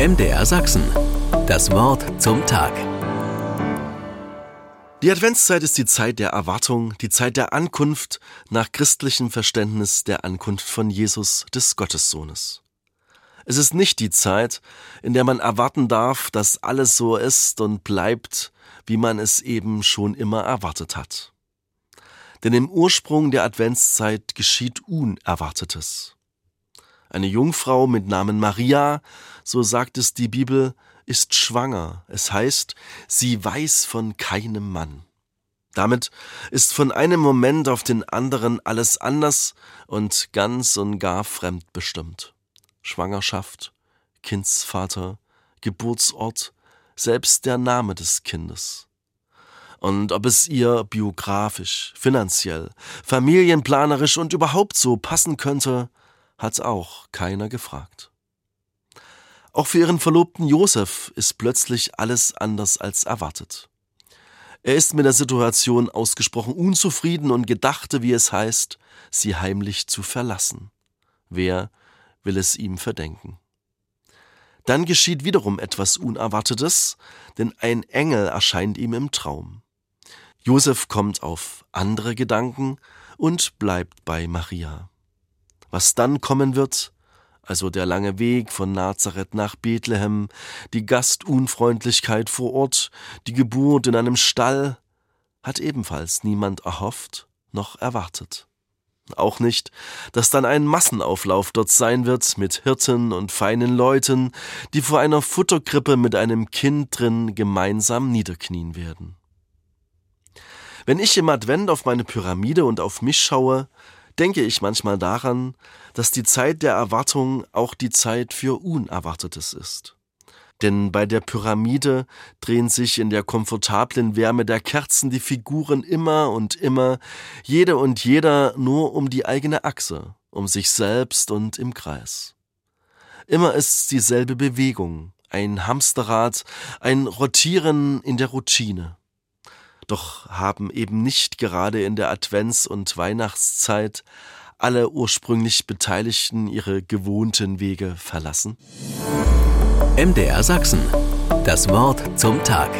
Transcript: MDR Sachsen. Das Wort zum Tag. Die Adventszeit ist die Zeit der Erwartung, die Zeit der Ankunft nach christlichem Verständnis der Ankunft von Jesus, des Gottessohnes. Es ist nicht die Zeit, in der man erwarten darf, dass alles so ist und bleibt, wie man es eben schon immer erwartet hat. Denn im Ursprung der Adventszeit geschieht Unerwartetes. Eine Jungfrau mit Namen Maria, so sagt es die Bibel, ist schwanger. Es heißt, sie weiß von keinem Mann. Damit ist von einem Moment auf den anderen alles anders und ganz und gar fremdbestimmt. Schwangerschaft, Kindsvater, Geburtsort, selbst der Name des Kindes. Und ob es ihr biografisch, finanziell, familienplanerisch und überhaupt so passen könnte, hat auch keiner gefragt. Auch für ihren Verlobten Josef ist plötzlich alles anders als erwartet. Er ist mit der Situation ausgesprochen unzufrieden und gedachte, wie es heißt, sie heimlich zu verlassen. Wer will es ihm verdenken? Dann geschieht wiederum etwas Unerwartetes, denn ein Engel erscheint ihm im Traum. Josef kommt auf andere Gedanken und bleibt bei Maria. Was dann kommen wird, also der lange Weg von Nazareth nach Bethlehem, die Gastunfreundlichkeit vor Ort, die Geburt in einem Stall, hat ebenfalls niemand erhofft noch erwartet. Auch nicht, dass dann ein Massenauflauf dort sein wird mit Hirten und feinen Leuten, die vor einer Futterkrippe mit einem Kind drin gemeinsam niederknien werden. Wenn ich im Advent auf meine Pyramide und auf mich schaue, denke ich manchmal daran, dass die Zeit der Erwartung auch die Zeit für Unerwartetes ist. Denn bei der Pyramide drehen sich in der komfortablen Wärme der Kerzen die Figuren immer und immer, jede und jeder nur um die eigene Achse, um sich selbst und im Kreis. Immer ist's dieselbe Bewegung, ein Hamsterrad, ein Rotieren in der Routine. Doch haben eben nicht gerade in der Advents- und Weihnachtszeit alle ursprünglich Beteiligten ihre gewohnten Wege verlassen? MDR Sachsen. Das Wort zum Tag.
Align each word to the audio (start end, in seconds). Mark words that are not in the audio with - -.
MDR 0.00 0.46
Sachsen. 0.46 0.82
Das 1.46 1.70
Wort 1.72 2.22
zum 2.22 2.46
Tag. 2.46 2.72
Die 5.02 5.10
Adventszeit 5.10 5.62
ist 5.62 5.76
die 5.76 5.84
Zeit 5.84 6.18
der 6.18 6.30
Erwartung, 6.30 6.96
die 7.02 7.10
Zeit 7.10 7.36
der 7.36 7.52
Ankunft 7.52 8.18
nach 8.48 8.72
christlichem 8.72 9.30
Verständnis 9.30 10.02
der 10.02 10.24
Ankunft 10.24 10.66
von 10.66 10.88
Jesus, 10.88 11.44
des 11.54 11.76
Gottessohnes. 11.76 12.62
Es 13.44 13.58
ist 13.58 13.74
nicht 13.74 13.98
die 13.98 14.08
Zeit, 14.08 14.62
in 15.02 15.12
der 15.12 15.24
man 15.24 15.38
erwarten 15.38 15.86
darf, 15.86 16.30
dass 16.30 16.62
alles 16.62 16.96
so 16.96 17.16
ist 17.16 17.60
und 17.60 17.84
bleibt, 17.84 18.54
wie 18.86 18.96
man 18.96 19.18
es 19.18 19.42
eben 19.42 19.82
schon 19.82 20.14
immer 20.14 20.44
erwartet 20.44 20.96
hat. 20.96 21.34
Denn 22.42 22.54
im 22.54 22.70
Ursprung 22.70 23.30
der 23.30 23.44
Adventszeit 23.44 24.34
geschieht 24.34 24.80
Unerwartetes. 24.88 26.16
Eine 27.10 27.26
Jungfrau 27.26 27.88
mit 27.88 28.06
Namen 28.06 28.38
Maria, 28.38 29.02
so 29.42 29.62
sagt 29.62 29.98
es 29.98 30.14
die 30.14 30.28
Bibel, 30.28 30.74
ist 31.06 31.34
schwanger. 31.34 32.04
Es 32.06 32.32
heißt, 32.32 32.76
sie 33.08 33.44
weiß 33.44 33.84
von 33.84 34.16
keinem 34.16 34.70
Mann. 34.70 35.02
Damit 35.74 36.10
ist 36.52 36.72
von 36.72 36.92
einem 36.92 37.18
Moment 37.18 37.68
auf 37.68 37.82
den 37.82 38.08
anderen 38.08 38.64
alles 38.64 38.96
anders 38.98 39.54
und 39.88 40.32
ganz 40.32 40.76
und 40.76 41.00
gar 41.00 41.24
fremdbestimmt. 41.24 42.32
Schwangerschaft, 42.80 43.72
Kindsvater, 44.22 45.18
Geburtsort, 45.60 46.52
selbst 46.94 47.44
der 47.44 47.58
Name 47.58 47.96
des 47.96 48.22
Kindes. 48.22 48.86
Und 49.78 50.12
ob 50.12 50.26
es 50.26 50.46
ihr 50.46 50.84
biografisch, 50.84 51.92
finanziell, 51.96 52.70
familienplanerisch 53.04 54.16
und 54.16 54.32
überhaupt 54.32 54.76
so 54.76 54.96
passen 54.96 55.36
könnte, 55.36 55.88
hat 56.40 56.60
auch 56.60 57.06
keiner 57.12 57.48
gefragt. 57.48 58.10
Auch 59.52 59.66
für 59.66 59.78
ihren 59.78 60.00
Verlobten 60.00 60.46
Josef 60.46 61.12
ist 61.14 61.34
plötzlich 61.38 61.98
alles 61.98 62.34
anders 62.34 62.78
als 62.78 63.04
erwartet. 63.04 63.68
Er 64.62 64.74
ist 64.74 64.94
mit 64.94 65.04
der 65.04 65.12
Situation 65.12 65.90
ausgesprochen 65.90 66.54
unzufrieden 66.54 67.30
und 67.30 67.46
gedachte, 67.46 68.02
wie 68.02 68.12
es 68.12 68.32
heißt, 68.32 68.78
sie 69.10 69.36
heimlich 69.36 69.86
zu 69.86 70.02
verlassen. 70.02 70.70
Wer 71.28 71.70
will 72.22 72.36
es 72.36 72.56
ihm 72.56 72.78
verdenken? 72.78 73.38
Dann 74.64 74.84
geschieht 74.84 75.24
wiederum 75.24 75.58
etwas 75.58 75.96
Unerwartetes, 75.96 76.96
denn 77.38 77.54
ein 77.58 77.82
Engel 77.84 78.28
erscheint 78.28 78.78
ihm 78.78 78.94
im 78.94 79.10
Traum. 79.10 79.62
Josef 80.42 80.88
kommt 80.88 81.22
auf 81.22 81.64
andere 81.72 82.14
Gedanken 82.14 82.78
und 83.16 83.58
bleibt 83.58 84.04
bei 84.04 84.26
Maria. 84.26 84.89
Was 85.70 85.94
dann 85.94 86.20
kommen 86.20 86.56
wird, 86.56 86.92
also 87.42 87.70
der 87.70 87.86
lange 87.86 88.18
Weg 88.18 88.52
von 88.52 88.72
Nazareth 88.72 89.34
nach 89.34 89.56
Bethlehem, 89.56 90.28
die 90.72 90.86
Gastunfreundlichkeit 90.86 92.30
vor 92.30 92.52
Ort, 92.52 92.90
die 93.26 93.32
Geburt 93.32 93.86
in 93.86 93.96
einem 93.96 94.16
Stall, 94.16 94.78
hat 95.42 95.58
ebenfalls 95.58 96.22
niemand 96.22 96.60
erhofft 96.60 97.26
noch 97.52 97.80
erwartet. 97.80 98.46
Auch 99.16 99.40
nicht, 99.40 99.72
dass 100.12 100.30
dann 100.30 100.44
ein 100.44 100.64
Massenauflauf 100.64 101.50
dort 101.52 101.70
sein 101.70 102.06
wird 102.06 102.38
mit 102.38 102.62
Hirten 102.62 103.12
und 103.12 103.32
feinen 103.32 103.76
Leuten, 103.76 104.30
die 104.72 104.82
vor 104.82 105.00
einer 105.00 105.22
Futterkrippe 105.22 105.96
mit 105.96 106.14
einem 106.14 106.50
Kind 106.50 106.98
drin 106.98 107.34
gemeinsam 107.34 108.12
niederknien 108.12 108.76
werden. 108.76 109.16
Wenn 110.86 110.98
ich 110.98 111.16
im 111.18 111.28
Advent 111.28 111.70
auf 111.70 111.84
meine 111.84 112.04
Pyramide 112.04 112.64
und 112.64 112.80
auf 112.80 113.02
mich 113.02 113.20
schaue, 113.20 113.68
denke 114.20 114.42
ich 114.42 114.60
manchmal 114.60 114.98
daran, 114.98 115.54
dass 115.94 116.10
die 116.10 116.22
Zeit 116.22 116.62
der 116.62 116.74
Erwartung 116.74 117.44
auch 117.52 117.74
die 117.74 117.90
Zeit 117.90 118.34
für 118.34 118.62
Unerwartetes 118.62 119.54
ist. 119.54 119.96
Denn 120.62 120.92
bei 120.92 121.06
der 121.06 121.20
Pyramide 121.20 122.06
drehen 122.42 122.68
sich 122.68 122.98
in 122.98 123.08
der 123.08 123.22
komfortablen 123.22 124.16
Wärme 124.16 124.44
der 124.44 124.60
Kerzen 124.60 125.08
die 125.08 125.20
Figuren 125.20 125.82
immer 125.82 126.30
und 126.30 126.54
immer, 126.54 126.98
jede 127.44 127.78
und 127.78 128.04
jeder 128.04 128.52
nur 128.58 128.92
um 128.92 129.08
die 129.08 129.24
eigene 129.24 129.64
Achse, 129.64 130.14
um 130.28 130.46
sich 130.48 130.68
selbst 130.68 131.30
und 131.30 131.58
im 131.58 131.72
Kreis. 131.72 132.34
Immer 133.26 133.54
ist's 133.54 133.86
dieselbe 133.86 134.36
Bewegung, 134.36 135.12
ein 135.30 135.66
Hamsterrad, 135.66 136.44
ein 136.80 137.06
Rotieren 137.06 138.02
in 138.02 138.18
der 138.18 138.26
Routine. 138.26 138.98
Doch 139.90 140.28
haben 140.28 140.70
eben 140.70 141.02
nicht 141.02 141.38
gerade 141.38 141.82
in 141.82 141.96
der 141.96 142.12
Advents- 142.12 142.68
und 142.68 142.96
Weihnachtszeit 142.96 144.04
alle 144.56 144.88
ursprünglich 144.90 145.66
Beteiligten 145.66 146.46
ihre 146.46 146.80
gewohnten 146.80 147.58
Wege 147.58 147.96
verlassen? 147.96 148.56
MDR 149.96 150.44
Sachsen. 150.44 150.80
Das 151.44 151.68
Wort 151.68 152.20
zum 152.20 152.44
Tag. 152.44 152.70